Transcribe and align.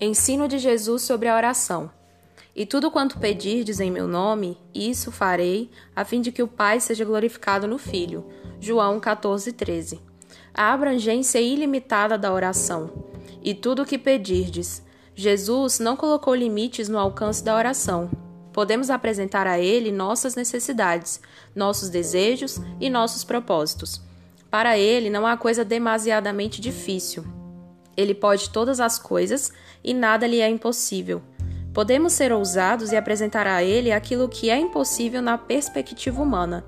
Ensino 0.00 0.48
de 0.48 0.58
Jesus 0.58 1.02
sobre 1.02 1.28
a 1.28 1.36
oração. 1.36 1.88
E 2.54 2.66
tudo 2.66 2.90
quanto 2.90 3.18
pedirdes 3.18 3.78
em 3.78 3.90
meu 3.90 4.08
nome, 4.08 4.58
isso 4.74 5.12
farei, 5.12 5.70
a 5.94 6.04
fim 6.04 6.20
de 6.20 6.32
que 6.32 6.42
o 6.42 6.48
Pai 6.48 6.80
seja 6.80 7.04
glorificado 7.04 7.68
no 7.68 7.78
Filho. 7.78 8.24
João 8.60 8.98
14, 8.98 9.52
13. 9.52 10.00
A 10.52 10.72
abrangência 10.72 11.40
ilimitada 11.40 12.18
da 12.18 12.32
oração. 12.32 12.90
E 13.42 13.54
tudo 13.54 13.82
o 13.82 13.86
que 13.86 13.98
pedirdes. 13.98 14.84
Jesus 15.14 15.78
não 15.78 15.96
colocou 15.96 16.34
limites 16.34 16.88
no 16.88 16.98
alcance 16.98 17.42
da 17.42 17.56
oração. 17.56 18.10
Podemos 18.52 18.90
apresentar 18.90 19.46
a 19.46 19.60
Ele 19.60 19.92
nossas 19.92 20.34
necessidades, 20.34 21.20
nossos 21.54 21.88
desejos 21.88 22.60
e 22.80 22.90
nossos 22.90 23.22
propósitos. 23.22 24.00
Para 24.50 24.76
Ele 24.76 25.08
não 25.08 25.26
há 25.26 25.36
coisa 25.36 25.64
demasiadamente 25.64 26.60
difícil. 26.60 27.43
Ele 27.96 28.14
pode 28.14 28.50
todas 28.50 28.80
as 28.80 28.98
coisas 28.98 29.52
e 29.82 29.92
nada 29.94 30.26
lhe 30.26 30.40
é 30.40 30.48
impossível. 30.48 31.22
Podemos 31.72 32.12
ser 32.12 32.32
ousados 32.32 32.92
e 32.92 32.96
apresentar 32.96 33.46
a 33.46 33.62
Ele 33.62 33.90
aquilo 33.90 34.28
que 34.28 34.48
é 34.48 34.58
impossível 34.58 35.20
na 35.20 35.36
perspectiva 35.36 36.22
humana. 36.22 36.64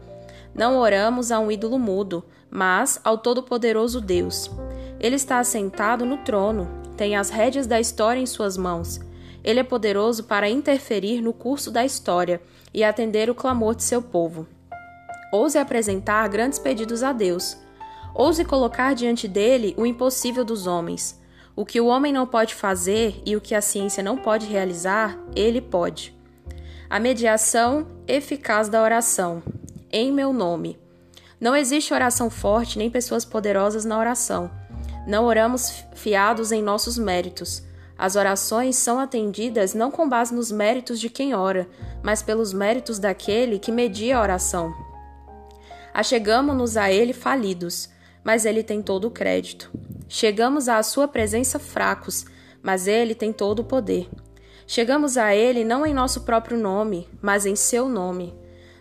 Não 0.54 0.78
oramos 0.78 1.30
a 1.30 1.38
um 1.38 1.50
ídolo 1.50 1.78
mudo, 1.78 2.24
mas 2.50 3.00
ao 3.04 3.18
Todo-Poderoso 3.18 4.00
Deus. 4.00 4.50
Ele 4.98 5.16
está 5.16 5.38
assentado 5.38 6.04
no 6.04 6.18
trono, 6.18 6.68
tem 6.96 7.14
as 7.14 7.30
rédeas 7.30 7.66
da 7.66 7.78
história 7.78 8.20
em 8.20 8.26
suas 8.26 8.56
mãos. 8.56 8.98
Ele 9.44 9.60
é 9.60 9.62
poderoso 9.62 10.24
para 10.24 10.48
interferir 10.48 11.20
no 11.20 11.32
curso 11.32 11.70
da 11.70 11.84
história 11.84 12.40
e 12.74 12.82
atender 12.82 13.30
o 13.30 13.34
clamor 13.34 13.76
de 13.76 13.84
seu 13.84 14.02
povo. 14.02 14.46
Ouse 15.32 15.58
apresentar 15.58 16.28
grandes 16.28 16.58
pedidos 16.58 17.02
a 17.02 17.12
Deus. 17.12 17.56
Ouse 18.18 18.42
colocar 18.46 18.94
diante 18.94 19.28
dele 19.28 19.74
o 19.76 19.84
impossível 19.84 20.42
dos 20.42 20.66
homens. 20.66 21.20
O 21.54 21.66
que 21.66 21.78
o 21.78 21.86
homem 21.86 22.14
não 22.14 22.26
pode 22.26 22.54
fazer 22.54 23.20
e 23.26 23.36
o 23.36 23.42
que 23.42 23.54
a 23.54 23.60
ciência 23.60 24.02
não 24.02 24.16
pode 24.16 24.46
realizar, 24.46 25.18
ele 25.34 25.60
pode. 25.60 26.16
A 26.88 26.98
mediação 26.98 27.86
eficaz 28.08 28.70
da 28.70 28.82
oração. 28.82 29.42
Em 29.92 30.10
meu 30.10 30.32
nome. 30.32 30.78
Não 31.38 31.54
existe 31.54 31.92
oração 31.92 32.30
forte 32.30 32.78
nem 32.78 32.88
pessoas 32.88 33.22
poderosas 33.22 33.84
na 33.84 33.98
oração. 33.98 34.50
Não 35.06 35.26
oramos 35.26 35.84
fiados 35.94 36.52
em 36.52 36.62
nossos 36.62 36.96
méritos. 36.96 37.62
As 37.98 38.16
orações 38.16 38.76
são 38.76 38.98
atendidas 38.98 39.74
não 39.74 39.90
com 39.90 40.08
base 40.08 40.34
nos 40.34 40.50
méritos 40.50 40.98
de 40.98 41.10
quem 41.10 41.34
ora, 41.34 41.68
mas 42.02 42.22
pelos 42.22 42.54
méritos 42.54 42.98
daquele 42.98 43.58
que 43.58 43.70
media 43.70 44.16
a 44.16 44.22
oração. 44.22 44.74
Achegamo-nos 45.92 46.78
a 46.78 46.90
ele 46.90 47.12
falidos 47.12 47.94
mas 48.26 48.44
ele 48.44 48.64
tem 48.64 48.82
todo 48.82 49.06
o 49.06 49.10
crédito. 49.12 49.70
Chegamos 50.08 50.68
à 50.68 50.82
sua 50.82 51.06
presença 51.06 51.60
fracos, 51.60 52.26
mas 52.60 52.88
ele 52.88 53.14
tem 53.14 53.32
todo 53.32 53.60
o 53.60 53.64
poder. 53.64 54.08
Chegamos 54.66 55.16
a 55.16 55.32
ele 55.32 55.62
não 55.62 55.86
em 55.86 55.94
nosso 55.94 56.22
próprio 56.22 56.58
nome, 56.58 57.08
mas 57.22 57.46
em 57.46 57.54
seu 57.54 57.88
nome. 57.88 58.34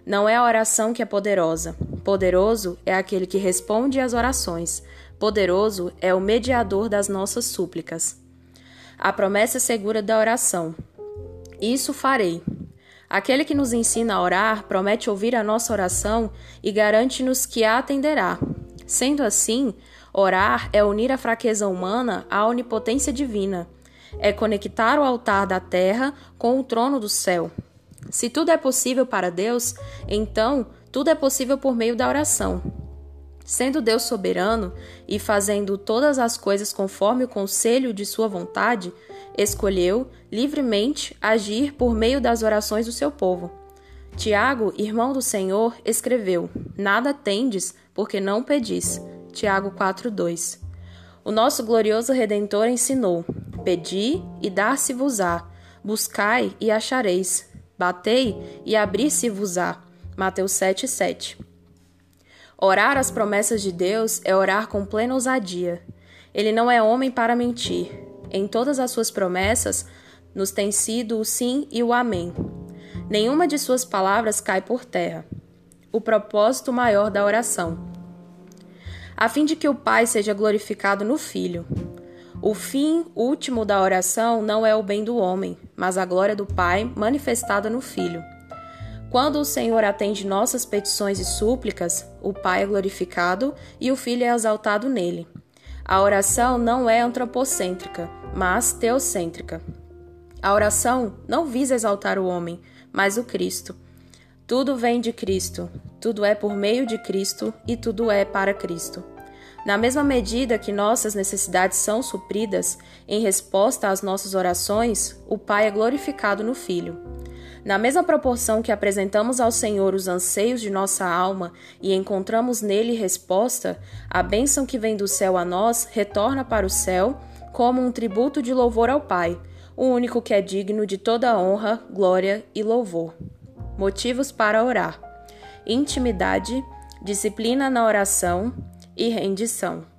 Não 0.04 0.28
é 0.28 0.36
a 0.36 0.44
oração 0.44 0.94
que 0.94 1.02
é 1.04 1.06
poderosa. 1.06 1.76
Poderoso 2.04 2.76
é 2.84 2.96
aquele 2.96 3.28
que 3.28 3.38
responde 3.38 4.00
às 4.00 4.14
orações. 4.14 4.82
Poderoso 5.20 5.94
é 6.02 6.12
o 6.12 6.20
mediador 6.20 6.90
das 6.90 7.08
nossas 7.08 7.46
súplicas. 7.46 8.20
A 8.98 9.14
promessa 9.14 9.60
segura 9.60 10.02
da 10.02 10.18
oração. 10.18 10.74
Isso 11.62 11.94
farei. 11.94 12.42
Aquele 13.08 13.46
que 13.46 13.54
nos 13.54 13.74
ensina 13.74 14.16
a 14.16 14.22
orar 14.24 14.64
promete 14.64 15.08
ouvir 15.08 15.36
a 15.36 15.44
nossa 15.44 15.72
oração 15.72 16.32
e 16.64 16.72
garante-nos 16.72 17.46
que 17.46 17.64
a 17.64 17.78
atenderá. 17.78 18.40
Sendo 18.86 19.24
assim, 19.24 19.74
orar 20.14 20.70
é 20.72 20.84
unir 20.84 21.12
a 21.12 21.18
fraqueza 21.18 21.68
humana 21.68 22.26
à 22.30 22.46
onipotência 22.46 23.12
divina, 23.12 23.68
é 24.20 24.32
conectar 24.32 25.00
o 25.00 25.04
altar 25.04 25.48
da 25.48 25.60
terra 25.60 26.14
com 26.38 26.60
o 26.60 26.64
trono 26.64 27.00
do 27.00 27.10
céu. 27.10 27.52
Se 28.10 28.30
tudo 28.30 28.52
é 28.52 28.58
possível 28.58 29.06
para 29.06 29.32
Deus, 29.32 29.74
então 30.08 30.68
tudo 30.92 31.10
é 31.10 31.16
possível 31.16 31.58
por 31.58 31.76
meio 31.76 31.96
da 31.96 32.08
oração. 32.08 32.62
Sendo 33.44 33.82
Deus 33.82 34.04
soberano 34.04 34.74
e 35.08 35.20
fazendo 35.20 35.78
todas 35.78 36.18
as 36.18 36.38
coisas 36.38 36.74
conforme 36.74 37.26
o 37.26 37.28
conselho 37.28 37.94
de 37.94 38.06
sua 38.06 38.28
vontade, 38.28 38.94
escolheu 39.38 40.08
livremente 40.32 41.16
agir 41.22 41.74
por 41.74 41.94
meio 41.94 42.22
das 42.22 42.42
orações 42.42 42.86
do 42.86 42.92
seu 42.92 43.12
povo. 43.12 43.65
Tiago, 44.16 44.74
irmão 44.78 45.12
do 45.12 45.22
Senhor, 45.22 45.76
escreveu: 45.84 46.50
Nada 46.78 47.14
tendes, 47.14 47.76
porque 47.94 48.20
não 48.20 48.42
pedis. 48.42 49.00
Tiago 49.34 49.72
4:2. 49.72 50.60
O 51.24 51.32
nosso 51.32 51.64
glorioso 51.64 52.14
redentor 52.14 52.68
ensinou: 52.68 53.26
Pedi 53.64 54.22
e 54.42 54.50
dar-se-vos-á, 54.50 55.46
buscai 55.84 56.56
e 56.62 56.72
achareis, 56.72 57.50
batei 57.78 58.62
e 58.66 58.76
abrir-se-vos-á. 58.76 59.82
Mateus 60.16 60.54
7:7. 60.54 61.38
Orar 62.58 62.98
as 62.98 63.12
promessas 63.12 63.62
de 63.62 63.72
Deus 63.72 64.22
é 64.24 64.34
orar 64.34 64.70
com 64.70 64.86
plena 64.86 65.14
ousadia. 65.14 65.84
Ele 66.34 66.54
não 66.54 66.72
é 66.72 66.82
homem 66.82 67.12
para 67.12 67.36
mentir. 67.36 67.92
Em 68.32 68.48
todas 68.48 68.80
as 68.80 68.92
suas 68.92 69.12
promessas 69.12 69.86
nos 70.34 70.52
tem 70.52 70.72
sido 70.72 71.20
o 71.20 71.26
sim 71.26 71.68
e 71.70 71.84
o 71.84 71.92
amém. 71.92 72.34
Nenhuma 73.10 73.48
de 73.48 73.60
suas 73.60 73.86
palavras 73.86 74.42
cai 74.42 74.62
por 74.62 74.84
terra. 74.84 75.26
O 75.92 76.02
propósito 76.02 76.74
maior 76.74 77.12
da 77.12 77.24
oração. 77.24 77.78
A 79.16 79.30
fim 79.30 79.46
de 79.46 79.56
que 79.56 79.70
o 79.70 79.76
Pai 79.76 80.08
seja 80.08 80.34
glorificado 80.34 81.06
no 81.06 81.18
Filho. 81.18 81.66
O 82.42 82.54
fim 82.54 83.06
último 83.16 83.64
da 83.64 83.80
oração 83.80 84.42
não 84.42 84.66
é 84.66 84.76
o 84.76 84.82
bem 84.82 85.04
do 85.04 85.18
homem, 85.18 85.58
mas 85.76 85.98
a 85.98 86.06
glória 86.06 86.36
do 86.36 86.46
Pai 86.46 86.92
manifestada 86.96 87.70
no 87.70 87.80
Filho. 87.80 88.24
Quando 89.12 89.38
o 89.38 89.46
Senhor 89.46 89.84
atende 89.84 90.26
nossas 90.26 90.66
petições 90.66 91.20
e 91.20 91.26
súplicas, 91.26 92.06
o 92.22 92.34
Pai 92.34 92.64
é 92.64 92.66
glorificado 92.66 93.54
e 93.80 93.92
o 93.92 93.96
Filho 93.96 94.24
é 94.24 94.34
exaltado 94.34 94.90
nele. 94.90 95.28
A 95.86 96.02
oração 96.02 96.58
não 96.58 96.90
é 96.90 97.02
antropocêntrica, 97.02 98.10
mas 98.36 98.74
teocêntrica. 98.74 99.62
A 100.42 100.54
oração 100.54 101.14
não 101.28 101.46
visa 101.46 101.76
exaltar 101.76 102.20
o 102.20 102.26
homem, 102.26 102.60
mas 102.96 103.18
o 103.18 103.26
Cristo. 103.26 103.76
Tudo 104.48 104.78
vem 104.78 105.02
de 105.02 105.12
Cristo, 105.12 105.70
tudo 106.00 106.24
é 106.24 106.34
por 106.34 106.56
meio 106.56 106.86
de 106.86 106.98
Cristo 106.98 107.54
e 107.68 107.76
tudo 107.76 108.10
é 108.10 108.24
para 108.24 108.54
Cristo. 108.54 109.04
Na 109.66 109.78
mesma 109.78 110.04
medida 110.04 110.58
que 110.58 110.72
nossas 110.72 111.14
necessidades 111.14 111.78
são 111.80 112.02
supridas 112.02 112.78
em 113.06 113.22
resposta 113.22 113.90
às 113.90 114.02
nossas 114.02 114.34
orações, 114.34 115.20
o 115.28 115.38
Pai 115.38 115.68
é 115.68 115.72
glorificado 115.72 116.42
no 116.42 116.54
Filho. 116.54 116.98
Na 117.66 117.78
mesma 117.78 118.04
proporção 118.04 118.62
que 118.62 118.72
apresentamos 118.72 119.42
ao 119.42 119.52
Senhor 119.52 119.94
os 119.94 120.08
anseios 120.08 120.62
de 120.62 120.70
nossa 120.70 121.06
alma 121.06 121.52
e 121.82 121.94
encontramos 121.94 122.62
nele 122.62 122.94
resposta, 122.94 123.78
a 124.10 124.24
bênção 124.24 124.66
que 124.66 124.78
vem 124.78 124.96
do 124.96 125.08
céu 125.08 125.36
a 125.36 125.44
nós 125.44 125.90
retorna 125.92 126.46
para 126.46 126.66
o 126.66 126.70
céu 126.70 127.20
como 127.52 127.82
um 127.82 127.92
tributo 127.92 128.42
de 128.42 128.54
louvor 128.54 128.90
ao 128.90 129.02
Pai 129.02 129.38
o 129.76 129.86
único 129.86 130.22
que 130.22 130.34
é 130.34 130.42
digno 130.42 130.86
de 130.86 130.98
toda 130.98 131.38
honra, 131.38 131.84
glória 131.92 132.46
e 132.54 132.64
louvor. 132.64 133.14
Motivos 133.78 134.32
para 134.32 134.64
orar: 134.64 135.00
intimidade, 135.66 136.64
disciplina 137.02 137.70
na 137.70 137.86
oração 137.86 138.54
e 138.96 139.10
rendição. 139.10 139.95